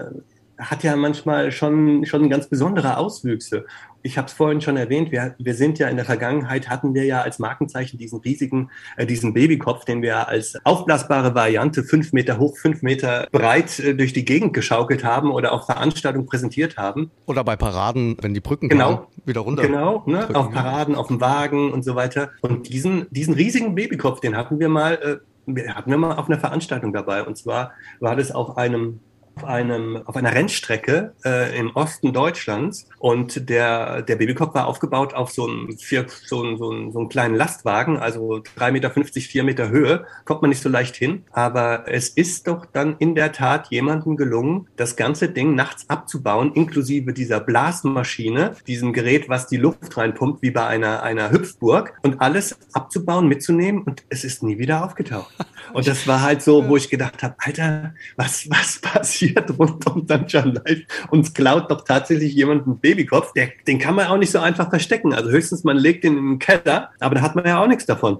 hat 0.59 0.85
ja 0.85 0.95
manchmal 0.97 1.51
schon, 1.51 2.05
schon 2.07 2.31
ganz 2.31 2.49
besondere 2.49 2.97
Auswüchse 2.97 3.67
ich 4.05 4.19
habe 4.19 4.27
es 4.27 4.35
vorhin 4.35 4.61
schon 4.61 4.77
erwähnt, 4.77 5.11
wir, 5.11 5.35
wir 5.39 5.55
sind 5.55 5.79
ja 5.79 5.89
in 5.89 5.97
der 5.97 6.05
Vergangenheit, 6.05 6.69
hatten 6.69 6.95
wir 6.95 7.05
ja 7.05 7.23
als 7.23 7.39
Markenzeichen 7.39 7.99
diesen 7.99 8.21
riesigen, 8.21 8.71
äh, 8.99 9.07
diesen 9.07 9.33
Babykopf, 9.33 9.87
den 9.87 10.03
wir 10.03 10.29
als 10.29 10.55
aufblasbare 10.63 11.35
Variante 11.35 11.83
fünf 11.83 12.13
Meter 12.13 12.39
hoch, 12.39 12.59
fünf 12.59 12.83
Meter 12.83 13.27
breit 13.33 13.79
äh, 13.81 13.95
durch 13.95 14.13
die 14.13 14.27
Gegend 14.27 14.53
geschaukelt 14.53 15.05
haben 15.05 15.33
oder 15.33 15.53
auf 15.53 15.65
Veranstaltungen 15.65 16.27
präsentiert 16.27 16.77
haben. 16.77 17.11
Oder 17.25 17.43
bei 17.45 17.57
Paraden, 17.57 18.17
wenn 18.21 18.35
die 18.35 18.41
Brücken 18.41 18.69
genau, 18.69 18.97
kamen, 18.97 19.07
wieder 19.25 19.41
runter. 19.41 19.63
Genau, 19.63 20.03
ne, 20.07 20.29
auf 20.35 20.51
Paraden, 20.51 20.97
auf 20.97 21.09
dem 21.09 21.23
Wagen 21.23 21.73
und 21.73 21.83
so 21.83 21.95
weiter. 21.95 22.31
Und 22.43 22.69
diesen, 22.69 23.07
diesen 23.11 23.33
riesigen 23.33 23.75
Babykopf, 23.75 24.21
den 24.21 24.37
hatten 24.37 24.61
wir 24.61 24.69
mal, 24.69 25.23
äh, 25.47 25.69
hatten 25.69 25.91
wir 25.91 25.97
mal 25.97 26.17
auf 26.17 26.29
einer 26.29 26.39
Veranstaltung 26.39 26.93
dabei. 26.93 27.23
Und 27.23 27.39
zwar 27.39 27.73
war 28.01 28.17
das 28.17 28.33
auf 28.33 28.59
einem 28.59 29.01
auf, 29.37 29.45
einem, 29.45 30.03
auf 30.05 30.17
einer 30.17 30.35
Rennstrecke 30.35 31.15
äh, 31.25 31.59
im 31.59 31.75
Osten 31.75 32.13
Deutschlands 32.13 32.89
und 32.99 33.49
der, 33.49 34.03
der 34.03 34.17
Babykopf 34.17 34.55
war 34.55 34.67
aufgebaut 34.67 35.15
auf 35.15 35.31
so 35.31 35.49
vier, 35.79 36.07
so, 36.25 36.43
einen, 36.43 36.59
so, 36.59 36.71
einen, 36.71 36.93
so 36.93 37.01
einen 37.01 37.09
kleinen 37.09 37.35
Lastwagen, 37.35 37.99
also 37.99 38.43
3,50 38.59 38.71
Meter, 38.73 38.91
4 38.91 39.45
Meter 39.45 39.69
Höhe, 39.71 40.07
kommt 40.25 40.43
man 40.43 40.51
nicht 40.51 40.63
so 40.63 40.69
leicht 40.69 40.97
hin. 40.97 41.25
Aber 41.33 41.85
es 41.87 42.09
ist 42.09 42.47
doch 42.47 42.67
dann 42.67 42.97
in 42.99 43.15
der 43.15 43.33
Tat 43.33 43.69
jemandem 43.71 44.17
gelungen, 44.17 44.69
das 44.77 44.97
ganze 44.97 45.29
Ding 45.29 45.55
nachts 45.55 45.89
abzubauen, 45.89 46.53
inklusive 46.55 47.13
dieser 47.13 47.41
Blasmaschine, 47.41 48.57
diesem 48.67 48.93
Gerät, 48.93 49.29
was 49.29 49.47
die 49.47 49.57
Luft 49.57 49.97
reinpumpt, 49.97 50.43
wie 50.43 50.51
bei 50.51 50.67
einer, 50.67 51.03
einer 51.03 51.31
Hüpfburg, 51.31 51.99
und 52.03 52.21
alles 52.21 52.57
abzubauen, 52.73 53.27
mitzunehmen 53.29 53.83
und 53.83 54.05
es 54.09 54.25
ist 54.25 54.43
nie 54.43 54.59
wieder 54.59 54.85
aufgetaucht. 54.85 55.35
Und 55.73 55.87
das 55.87 56.07
war 56.07 56.23
halt 56.23 56.43
so, 56.43 56.69
wo 56.69 56.77
ich 56.77 56.91
gedacht 56.91 57.23
habe, 57.23 57.35
Alter, 57.39 57.95
was, 58.17 58.49
was 58.51 58.79
passiert? 58.81 59.24
Passiert 59.33 59.59
rund 59.59 59.87
um 59.87 60.07
Sunshine 60.07 60.63
Live. 60.65 60.81
Uns 61.11 61.33
klaut 61.33 61.71
doch 61.71 61.85
tatsächlich 61.85 62.35
jemand 62.35 62.67
einen 62.67 62.79
Babykopf. 62.79 63.33
Der, 63.33 63.49
den 63.67 63.79
kann 63.79 63.95
man 63.95 64.07
auch 64.07 64.19
nicht 64.19 64.31
so 64.31 64.39
einfach 64.39 64.71
verstecken. 64.71 65.15
Also 65.15 65.31
höchstens 65.31 65.65
man 65.65 65.77
legt 65.77 66.05
ihn 66.05 66.17
in 66.17 66.31
den 66.31 66.39
Keller, 66.39 66.91
aber 67.01 67.15
da 67.17 67.23
hat 67.23 67.35
man 67.35 67.47
ja 67.47 67.63
auch 67.63 67.69
nichts 67.69 67.87
davon. 67.87 68.19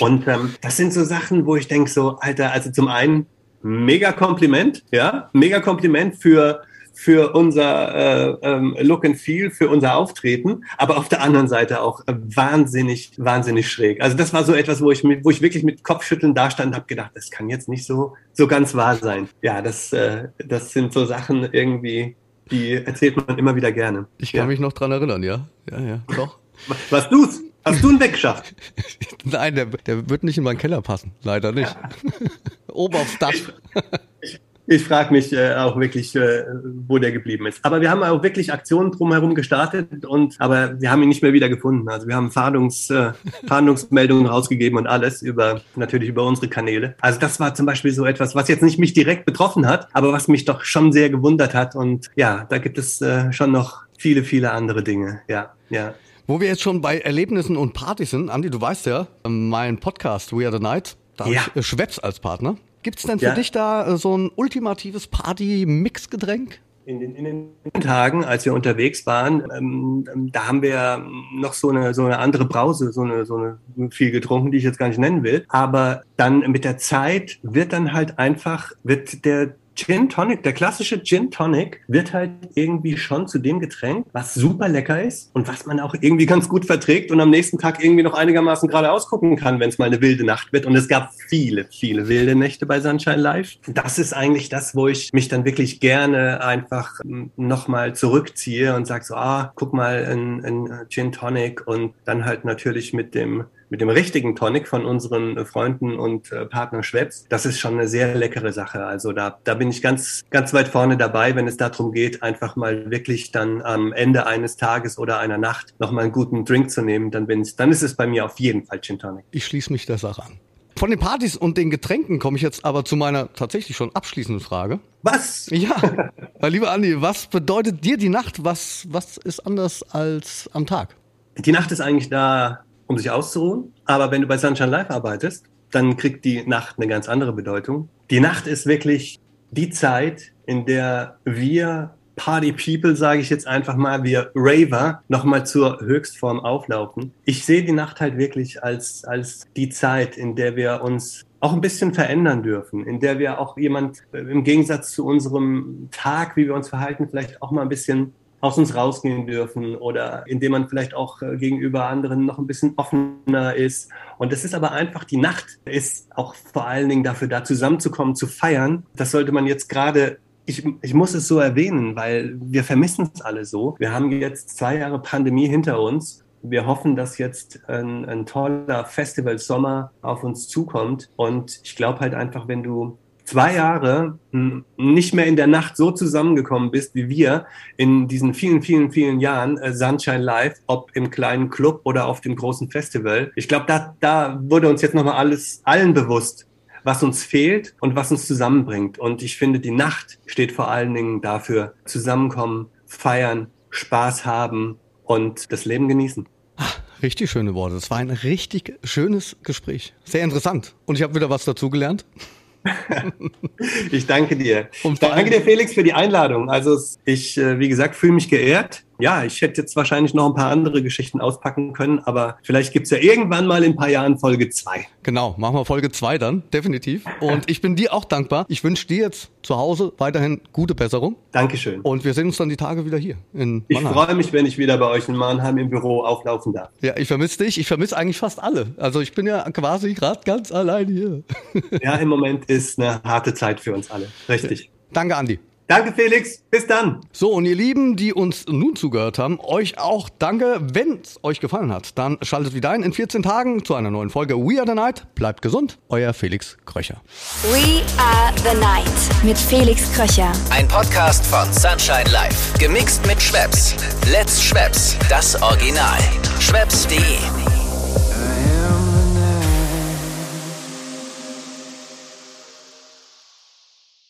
Und 0.00 0.26
ähm, 0.26 0.54
das 0.62 0.76
sind 0.76 0.92
so 0.92 1.04
Sachen, 1.04 1.44
wo 1.46 1.56
ich 1.56 1.68
denke 1.68 1.90
so, 1.90 2.18
Alter, 2.20 2.52
also 2.52 2.70
zum 2.70 2.88
einen 2.88 3.26
mega 3.62 4.12
Kompliment, 4.12 4.84
ja, 4.90 5.28
mega 5.32 5.60
Kompliment 5.60 6.16
für 6.16 6.62
für 6.96 7.34
unser 7.34 7.94
äh, 7.94 8.36
ähm, 8.40 8.74
Look 8.80 9.04
and 9.04 9.18
Feel, 9.18 9.50
für 9.50 9.68
unser 9.68 9.96
Auftreten, 9.96 10.64
aber 10.78 10.96
auf 10.96 11.08
der 11.08 11.20
anderen 11.20 11.46
Seite 11.46 11.82
auch 11.82 12.00
äh, 12.06 12.14
wahnsinnig, 12.16 13.12
wahnsinnig 13.18 13.70
schräg. 13.70 14.00
Also 14.00 14.16
das 14.16 14.32
war 14.32 14.44
so 14.44 14.54
etwas, 14.54 14.80
wo 14.80 14.90
ich 14.90 15.04
mit, 15.04 15.22
wo 15.22 15.30
ich 15.30 15.42
wirklich 15.42 15.62
mit 15.62 15.84
Kopfschütteln 15.84 16.34
dastand 16.34 16.68
und 16.68 16.74
habe 16.74 16.86
gedacht, 16.86 17.10
das 17.14 17.30
kann 17.30 17.50
jetzt 17.50 17.68
nicht 17.68 17.84
so 17.84 18.14
so 18.32 18.46
ganz 18.46 18.74
wahr 18.74 18.96
sein. 18.96 19.28
Ja, 19.42 19.60
das 19.60 19.92
äh, 19.92 20.28
das 20.38 20.72
sind 20.72 20.94
so 20.94 21.04
Sachen 21.04 21.46
irgendwie, 21.52 22.16
die 22.50 22.72
erzählt 22.72 23.16
man 23.16 23.36
immer 23.36 23.54
wieder 23.54 23.72
gerne. 23.72 24.06
Ich 24.16 24.32
kann 24.32 24.40
ja. 24.40 24.46
mich 24.46 24.60
noch 24.60 24.72
dran 24.72 24.90
erinnern, 24.90 25.22
ja, 25.22 25.46
ja, 25.70 25.80
ja, 25.80 26.00
doch. 26.16 26.38
Was, 26.90 27.10
du's? 27.10 27.42
Hast 27.62 27.82
du 27.82 27.90
ihn 27.90 28.00
weggeschafft? 28.00 28.54
Nein, 29.24 29.54
der, 29.54 29.66
der 29.66 30.08
wird 30.08 30.22
nicht 30.22 30.38
in 30.38 30.44
meinen 30.44 30.56
Keller 30.56 30.80
passen. 30.80 31.12
Leider 31.22 31.52
nicht. 31.52 31.76
Ja. 31.76 32.12
Oben 32.72 32.94
aufs 32.94 33.18
Dach. 33.18 33.34
Ich, 34.66 34.84
frage 34.84 35.12
mich 35.12 35.32
äh, 35.32 35.54
auch 35.54 35.78
wirklich, 35.78 36.14
äh, 36.16 36.44
wo 36.86 36.98
der 36.98 37.12
geblieben 37.12 37.46
ist. 37.46 37.64
Aber 37.64 37.80
wir 37.80 37.90
haben 37.90 38.02
auch 38.02 38.22
wirklich 38.22 38.52
Aktionen 38.52 38.92
drumherum 38.92 39.34
gestartet 39.34 40.04
und 40.04 40.34
aber 40.38 40.80
wir 40.80 40.90
haben 40.90 41.02
ihn 41.02 41.08
nicht 41.08 41.22
mehr 41.22 41.32
wieder 41.32 41.48
gefunden. 41.48 41.88
Also 41.88 42.08
wir 42.08 42.16
haben 42.16 42.30
Fahndungs, 42.30 42.90
äh, 42.90 43.12
Fahndungsmeldungen 43.46 44.26
rausgegeben 44.26 44.78
und 44.78 44.86
alles 44.86 45.22
über 45.22 45.60
natürlich 45.76 46.08
über 46.08 46.24
unsere 46.24 46.48
Kanäle. 46.48 46.94
Also 47.00 47.20
das 47.20 47.38
war 47.38 47.54
zum 47.54 47.66
Beispiel 47.66 47.92
so 47.92 48.04
etwas, 48.04 48.34
was 48.34 48.48
jetzt 48.48 48.62
nicht 48.62 48.78
mich 48.78 48.92
direkt 48.92 49.24
betroffen 49.24 49.66
hat, 49.66 49.88
aber 49.92 50.12
was 50.12 50.28
mich 50.28 50.44
doch 50.44 50.64
schon 50.64 50.92
sehr 50.92 51.10
gewundert 51.10 51.54
hat. 51.54 51.76
Und 51.76 52.10
ja, 52.16 52.46
da 52.48 52.58
gibt 52.58 52.78
es 52.78 53.00
äh, 53.00 53.32
schon 53.32 53.52
noch 53.52 53.84
viele, 53.98 54.24
viele 54.24 54.52
andere 54.52 54.82
Dinge. 54.82 55.20
Ja, 55.28 55.52
ja. 55.70 55.94
Wo 56.26 56.40
wir 56.40 56.48
jetzt 56.48 56.62
schon 56.62 56.80
bei 56.80 56.98
Erlebnissen 56.98 57.56
und 57.56 57.72
Partys 57.72 58.10
sind, 58.10 58.30
Andi, 58.30 58.50
du 58.50 58.60
weißt 58.60 58.86
ja, 58.86 59.06
mein 59.28 59.78
Podcast 59.78 60.36
We 60.36 60.44
Are 60.44 60.56
the 60.56 60.62
Night, 60.62 60.96
da 61.16 61.26
ja. 61.28 61.46
habe 61.46 61.60
ich 61.60 61.66
Schweppes 61.66 62.00
als 62.00 62.18
Partner. 62.18 62.56
Gibt 62.86 63.00
es 63.00 63.04
denn 63.04 63.18
für 63.18 63.24
ja. 63.24 63.34
dich 63.34 63.50
da 63.50 63.84
äh, 63.84 63.96
so 63.96 64.16
ein 64.16 64.30
ultimatives 64.36 65.08
Party-Mix-Getränk? 65.08 66.60
In 66.84 67.00
den, 67.00 67.16
in 67.16 67.24
den, 67.24 67.48
Tagen, 67.80 68.24
als 68.24 68.44
wir 68.44 68.54
unterwegs 68.54 69.04
waren, 69.06 69.42
ähm, 69.52 70.04
ähm, 70.14 70.30
da 70.30 70.46
haben 70.46 70.62
wir 70.62 71.04
noch 71.34 71.54
so 71.54 71.70
eine, 71.70 71.94
so 71.94 72.04
eine 72.04 72.20
andere 72.20 72.44
Brause, 72.44 72.92
so 72.92 73.02
eine, 73.02 73.26
so 73.26 73.38
eine 73.38 73.90
viel 73.90 74.12
getrunken, 74.12 74.52
die 74.52 74.58
ich 74.58 74.62
jetzt 74.62 74.78
gar 74.78 74.86
nicht 74.86 74.98
nennen 74.98 75.24
will. 75.24 75.44
Aber 75.48 76.02
dann 76.16 76.48
mit 76.52 76.64
der 76.64 76.78
Zeit 76.78 77.40
wird 77.42 77.72
dann 77.72 77.92
halt 77.92 78.20
einfach, 78.20 78.70
wird 78.84 79.24
der 79.24 79.56
Gin 79.76 80.08
Tonic, 80.08 80.42
der 80.42 80.54
klassische 80.54 81.02
Gin 81.02 81.30
Tonic 81.30 81.82
wird 81.86 82.14
halt 82.14 82.30
irgendwie 82.54 82.96
schon 82.96 83.28
zu 83.28 83.38
dem 83.38 83.60
Getränk, 83.60 84.06
was 84.12 84.34
super 84.34 84.68
lecker 84.68 85.02
ist 85.02 85.30
und 85.34 85.46
was 85.48 85.66
man 85.66 85.80
auch 85.80 85.94
irgendwie 86.00 86.24
ganz 86.24 86.48
gut 86.48 86.64
verträgt 86.64 87.10
und 87.10 87.20
am 87.20 87.30
nächsten 87.30 87.58
Tag 87.58 87.84
irgendwie 87.84 88.02
noch 88.02 88.14
einigermaßen 88.14 88.68
gerade 88.68 88.90
ausgucken 88.90 89.36
kann, 89.36 89.60
wenn 89.60 89.68
es 89.68 89.78
mal 89.78 89.84
eine 89.84 90.00
wilde 90.00 90.24
Nacht 90.24 90.52
wird. 90.52 90.64
Und 90.64 90.74
es 90.74 90.88
gab 90.88 91.12
viele, 91.28 91.66
viele 91.70 92.08
wilde 92.08 92.34
Nächte 92.34 92.64
bei 92.64 92.80
Sunshine 92.80 93.16
Live. 93.16 93.58
Das 93.66 93.98
ist 93.98 94.14
eigentlich 94.14 94.48
das, 94.48 94.74
wo 94.74 94.88
ich 94.88 95.12
mich 95.12 95.28
dann 95.28 95.44
wirklich 95.44 95.78
gerne 95.78 96.42
einfach 96.42 97.00
nochmal 97.36 97.94
zurückziehe 97.94 98.74
und 98.74 98.86
sage 98.86 99.04
so, 99.04 99.14
ah, 99.14 99.52
guck 99.56 99.74
mal, 99.74 100.06
ein, 100.06 100.44
ein 100.44 100.86
Gin 100.88 101.12
Tonic 101.12 101.66
und 101.66 101.92
dann 102.06 102.24
halt 102.24 102.46
natürlich 102.46 102.94
mit 102.94 103.14
dem 103.14 103.44
mit 103.68 103.80
dem 103.80 103.88
richtigen 103.88 104.36
Tonic 104.36 104.68
von 104.68 104.84
unseren 104.84 105.44
Freunden 105.46 105.98
und 105.98 106.32
äh, 106.32 106.46
Partner 106.46 106.82
Schweppes, 106.82 107.26
das 107.28 107.46
ist 107.46 107.58
schon 107.58 107.74
eine 107.74 107.88
sehr 107.88 108.14
leckere 108.14 108.52
Sache. 108.52 108.84
Also 108.84 109.12
da, 109.12 109.38
da 109.44 109.54
bin 109.54 109.70
ich 109.70 109.82
ganz, 109.82 110.24
ganz 110.30 110.52
weit 110.54 110.68
vorne 110.68 110.96
dabei, 110.96 111.34
wenn 111.34 111.48
es 111.48 111.56
darum 111.56 111.92
geht, 111.92 112.22
einfach 112.22 112.56
mal 112.56 112.90
wirklich 112.90 113.32
dann 113.32 113.62
am 113.62 113.92
Ende 113.92 114.26
eines 114.26 114.56
Tages 114.56 114.98
oder 114.98 115.18
einer 115.18 115.38
Nacht 115.38 115.74
nochmal 115.78 116.04
einen 116.04 116.12
guten 116.12 116.44
Drink 116.44 116.70
zu 116.70 116.82
nehmen, 116.82 117.10
dann, 117.10 117.26
bin's, 117.26 117.56
dann 117.56 117.70
ist 117.70 117.82
es 117.82 117.94
bei 117.94 118.06
mir 118.06 118.24
auf 118.24 118.38
jeden 118.38 118.64
Fall 118.64 118.80
Gin 118.80 118.98
Tonic. 118.98 119.24
Ich 119.30 119.44
schließe 119.44 119.72
mich 119.72 119.86
der 119.86 119.98
Sache 119.98 120.22
an. 120.22 120.38
Von 120.78 120.90
den 120.90 120.98
Partys 120.98 121.36
und 121.36 121.56
den 121.56 121.70
Getränken 121.70 122.18
komme 122.18 122.36
ich 122.36 122.42
jetzt 122.42 122.66
aber 122.66 122.84
zu 122.84 122.96
meiner 122.96 123.32
tatsächlich 123.32 123.78
schon 123.78 123.94
abschließenden 123.94 124.44
Frage. 124.44 124.80
Was? 125.02 125.48
Ja, 125.50 125.76
lieber 126.42 126.70
Andi, 126.70 127.00
was 127.00 127.28
bedeutet 127.28 127.82
dir 127.82 127.96
die 127.96 128.10
Nacht? 128.10 128.44
Was, 128.44 128.86
was 128.90 129.16
ist 129.16 129.40
anders 129.46 129.82
als 129.82 130.50
am 130.52 130.66
Tag? 130.66 130.94
Die 131.38 131.52
Nacht 131.52 131.72
ist 131.72 131.80
eigentlich 131.80 132.10
da, 132.10 132.60
um 132.86 132.98
sich 132.98 133.10
auszuruhen. 133.10 133.72
Aber 133.84 134.10
wenn 134.10 134.22
du 134.22 134.28
bei 134.28 134.38
Sunshine 134.38 134.70
Live 134.70 134.90
arbeitest, 134.90 135.46
dann 135.70 135.96
kriegt 135.96 136.24
die 136.24 136.46
Nacht 136.46 136.76
eine 136.78 136.86
ganz 136.86 137.08
andere 137.08 137.32
Bedeutung. 137.32 137.88
Die 138.10 138.20
Nacht 138.20 138.46
ist 138.46 138.66
wirklich 138.66 139.18
die 139.50 139.70
Zeit, 139.70 140.32
in 140.46 140.64
der 140.66 141.18
wir 141.24 141.96
Party 142.16 142.52
People, 142.52 142.96
sage 142.96 143.20
ich 143.20 143.28
jetzt 143.28 143.46
einfach 143.46 143.76
mal, 143.76 144.02
wir 144.02 144.30
Raver 144.34 145.02
nochmal 145.08 145.44
zur 145.46 145.80
Höchstform 145.80 146.40
auflaufen. 146.40 147.12
Ich 147.24 147.44
sehe 147.44 147.62
die 147.62 147.72
Nacht 147.72 148.00
halt 148.00 148.16
wirklich 148.16 148.64
als, 148.64 149.04
als 149.04 149.46
die 149.54 149.68
Zeit, 149.68 150.16
in 150.16 150.34
der 150.34 150.56
wir 150.56 150.82
uns 150.82 151.24
auch 151.40 151.52
ein 151.52 151.60
bisschen 151.60 151.92
verändern 151.92 152.42
dürfen, 152.42 152.86
in 152.86 153.00
der 153.00 153.18
wir 153.18 153.38
auch 153.38 153.58
jemand 153.58 154.02
äh, 154.12 154.18
im 154.18 154.42
Gegensatz 154.42 154.92
zu 154.92 155.04
unserem 155.04 155.88
Tag, 155.92 156.36
wie 156.36 156.46
wir 156.46 156.54
uns 156.54 156.70
verhalten, 156.70 157.08
vielleicht 157.08 157.42
auch 157.42 157.50
mal 157.50 157.62
ein 157.62 157.68
bisschen 157.68 158.14
aus 158.46 158.58
uns 158.58 158.74
rausgehen 158.74 159.26
dürfen 159.26 159.76
oder 159.76 160.24
indem 160.26 160.52
man 160.52 160.68
vielleicht 160.68 160.94
auch 160.94 161.20
äh, 161.22 161.36
gegenüber 161.36 161.86
anderen 161.86 162.24
noch 162.24 162.38
ein 162.38 162.46
bisschen 162.46 162.74
offener 162.76 163.54
ist. 163.54 163.90
Und 164.18 164.32
das 164.32 164.44
ist 164.44 164.54
aber 164.54 164.72
einfach, 164.72 165.04
die 165.04 165.16
Nacht 165.16 165.58
ist 165.64 166.08
auch 166.16 166.34
vor 166.34 166.66
allen 166.66 166.88
Dingen 166.88 167.02
dafür 167.02 167.28
da, 167.28 167.44
zusammenzukommen, 167.44 168.14
zu 168.14 168.26
feiern. 168.26 168.86
Das 168.94 169.10
sollte 169.10 169.32
man 169.32 169.46
jetzt 169.46 169.68
gerade 169.68 170.18
ich, 170.46 170.64
ich 170.80 170.94
muss 170.94 171.12
es 171.12 171.26
so 171.26 171.40
erwähnen, 171.40 171.96
weil 171.96 172.36
wir 172.40 172.62
vermissen 172.62 173.10
es 173.12 173.20
alle 173.20 173.44
so. 173.44 173.74
Wir 173.78 173.92
haben 173.92 174.12
jetzt 174.12 174.56
zwei 174.56 174.78
Jahre 174.78 175.02
Pandemie 175.02 175.48
hinter 175.48 175.80
uns. 175.80 176.24
Wir 176.42 176.66
hoffen, 176.66 176.94
dass 176.94 177.18
jetzt 177.18 177.68
ein, 177.68 178.04
ein 178.04 178.26
toller 178.26 178.84
Festival-Sommer 178.84 179.90
auf 180.02 180.22
uns 180.22 180.46
zukommt. 180.46 181.10
Und 181.16 181.60
ich 181.64 181.74
glaube 181.74 181.98
halt 181.98 182.14
einfach, 182.14 182.46
wenn 182.46 182.62
du 182.62 182.96
zwei 183.26 183.54
Jahre 183.54 184.18
nicht 184.76 185.12
mehr 185.12 185.26
in 185.26 185.36
der 185.36 185.48
Nacht 185.48 185.76
so 185.76 185.90
zusammengekommen 185.90 186.70
bist 186.70 186.94
wie 186.94 187.08
wir 187.08 187.46
in 187.76 188.08
diesen 188.08 188.32
vielen, 188.32 188.62
vielen, 188.62 188.92
vielen 188.92 189.20
Jahren 189.20 189.58
äh, 189.58 189.74
Sunshine 189.74 190.22
Live, 190.22 190.54
ob 190.66 190.94
im 190.94 191.10
kleinen 191.10 191.50
Club 191.50 191.80
oder 191.84 192.06
auf 192.06 192.20
dem 192.20 192.36
großen 192.36 192.70
Festival. 192.70 193.32
Ich 193.34 193.48
glaube, 193.48 193.66
da, 193.66 193.96
da 194.00 194.40
wurde 194.42 194.68
uns 194.68 194.80
jetzt 194.80 194.94
nochmal 194.94 195.14
alles 195.16 195.60
allen 195.64 195.92
bewusst, 195.92 196.46
was 196.84 197.02
uns 197.02 197.24
fehlt 197.24 197.74
und 197.80 197.96
was 197.96 198.12
uns 198.12 198.26
zusammenbringt. 198.26 198.98
Und 198.98 199.22
ich 199.22 199.36
finde, 199.36 199.58
die 199.58 199.72
Nacht 199.72 200.18
steht 200.26 200.52
vor 200.52 200.70
allen 200.70 200.94
Dingen 200.94 201.20
dafür, 201.20 201.74
zusammenkommen, 201.84 202.68
feiern, 202.86 203.48
Spaß 203.70 204.24
haben 204.24 204.78
und 205.04 205.50
das 205.50 205.64
Leben 205.64 205.88
genießen. 205.88 206.28
Ach, 206.56 206.80
richtig 207.02 207.30
schöne 207.30 207.54
Worte. 207.54 207.74
Es 207.74 207.90
war 207.90 207.98
ein 207.98 208.10
richtig 208.10 208.78
schönes 208.84 209.36
Gespräch. 209.42 209.94
Sehr 210.04 210.22
interessant. 210.22 210.76
Und 210.86 210.96
ich 210.96 211.02
habe 211.02 211.16
wieder 211.16 211.28
was 211.28 211.44
dazugelernt. 211.44 212.06
Ich 213.90 214.06
danke 214.06 214.36
dir. 214.36 214.68
Und 214.82 215.02
danke 215.02 215.30
dir, 215.30 215.40
Felix, 215.40 215.74
für 215.74 215.82
die 215.82 215.92
Einladung. 215.92 216.50
Also 216.50 216.78
ich, 217.04 217.36
äh, 217.38 217.58
wie 217.58 217.68
gesagt, 217.68 217.96
fühle 217.96 218.14
mich 218.14 218.28
geehrt. 218.28 218.85
Ja, 218.98 219.24
ich 219.24 219.40
hätte 219.42 219.60
jetzt 219.60 219.76
wahrscheinlich 219.76 220.14
noch 220.14 220.26
ein 220.26 220.34
paar 220.34 220.50
andere 220.50 220.82
Geschichten 220.82 221.20
auspacken 221.20 221.72
können, 221.72 222.00
aber 222.00 222.38
vielleicht 222.42 222.72
gibt 222.72 222.86
es 222.86 222.90
ja 222.90 222.98
irgendwann 222.98 223.46
mal 223.46 223.62
in 223.62 223.72
ein 223.72 223.76
paar 223.76 223.88
Jahren 223.88 224.18
Folge 224.18 224.48
zwei. 224.50 224.86
Genau, 225.02 225.34
machen 225.38 225.54
wir 225.54 225.64
Folge 225.64 225.90
zwei 225.90 226.18
dann, 226.18 226.42
definitiv. 226.52 227.04
Und 227.20 227.50
ich 227.50 227.60
bin 227.60 227.76
dir 227.76 227.92
auch 227.92 228.04
dankbar. 228.04 228.46
Ich 228.48 228.64
wünsche 228.64 228.86
dir 228.86 228.98
jetzt 228.98 229.30
zu 229.42 229.56
Hause 229.56 229.92
weiterhin 229.98 230.40
gute 230.52 230.74
Besserung. 230.74 231.16
Dankeschön. 231.32 231.80
Und 231.82 232.04
wir 232.04 232.14
sehen 232.14 232.26
uns 232.26 232.36
dann 232.36 232.48
die 232.48 232.56
Tage 232.56 232.84
wieder 232.84 232.98
hier 232.98 233.16
in 233.32 233.64
Mannheim. 233.68 233.86
Ich 233.86 233.92
freue 233.92 234.14
mich, 234.14 234.32
wenn 234.32 234.46
ich 234.46 234.58
wieder 234.58 234.78
bei 234.78 234.86
euch 234.86 235.08
in 235.08 235.16
Mannheim 235.16 235.58
im 235.58 235.70
Büro 235.70 236.02
auflaufen 236.02 236.52
darf. 236.52 236.70
Ja, 236.80 236.96
ich 236.96 237.08
vermisse 237.08 237.44
dich. 237.44 237.58
Ich 237.58 237.66
vermisse 237.66 237.96
eigentlich 237.96 238.18
fast 238.18 238.42
alle. 238.42 238.74
Also 238.76 239.00
ich 239.00 239.12
bin 239.12 239.26
ja 239.26 239.48
quasi 239.50 239.94
gerade 239.94 240.20
ganz 240.24 240.50
allein 240.50 240.88
hier. 240.88 241.22
Ja, 241.82 241.96
im 241.96 242.08
Moment 242.08 242.46
ist 242.46 242.78
eine 242.78 243.02
harte 243.02 243.34
Zeit 243.34 243.60
für 243.60 243.74
uns 243.74 243.90
alle. 243.90 244.08
Richtig. 244.28 244.70
Danke, 244.92 245.16
Andi. 245.16 245.38
Danke, 245.68 245.92
Felix. 245.92 246.42
Bis 246.50 246.66
dann. 246.66 247.00
So, 247.12 247.32
und 247.32 247.44
ihr 247.44 247.56
Lieben, 247.56 247.96
die 247.96 248.12
uns 248.12 248.46
nun 248.46 248.76
zugehört 248.76 249.18
haben, 249.18 249.40
euch 249.40 249.78
auch 249.78 250.08
danke. 250.08 250.58
Wenn 250.60 251.00
es 251.02 251.18
euch 251.24 251.40
gefallen 251.40 251.72
hat, 251.72 251.98
dann 251.98 252.18
schaltet 252.22 252.54
wieder 252.54 252.70
ein 252.70 252.82
in 252.82 252.92
14 252.92 253.22
Tagen 253.22 253.64
zu 253.64 253.74
einer 253.74 253.90
neuen 253.90 254.10
Folge 254.10 254.36
We 254.36 254.58
Are 254.58 254.66
the 254.66 254.74
Night. 254.74 255.12
Bleibt 255.14 255.42
gesund, 255.42 255.78
euer 255.88 256.14
Felix 256.14 256.56
Kröcher. 256.66 257.02
We 257.50 257.82
Are 257.98 258.32
the 258.38 258.58
Night 258.60 259.24
mit 259.24 259.36
Felix 259.36 259.92
Kröcher. 259.92 260.30
Ein 260.50 260.68
Podcast 260.68 261.26
von 261.26 261.52
Sunshine 261.52 262.10
Life. 262.12 262.56
Gemixt 262.58 263.04
mit 263.06 263.20
Schwepps. 263.20 263.74
Let's 264.10 264.42
Schwepps, 264.42 264.96
das 265.08 265.40
Original. 265.42 265.98
Schwepps.de 266.38 267.55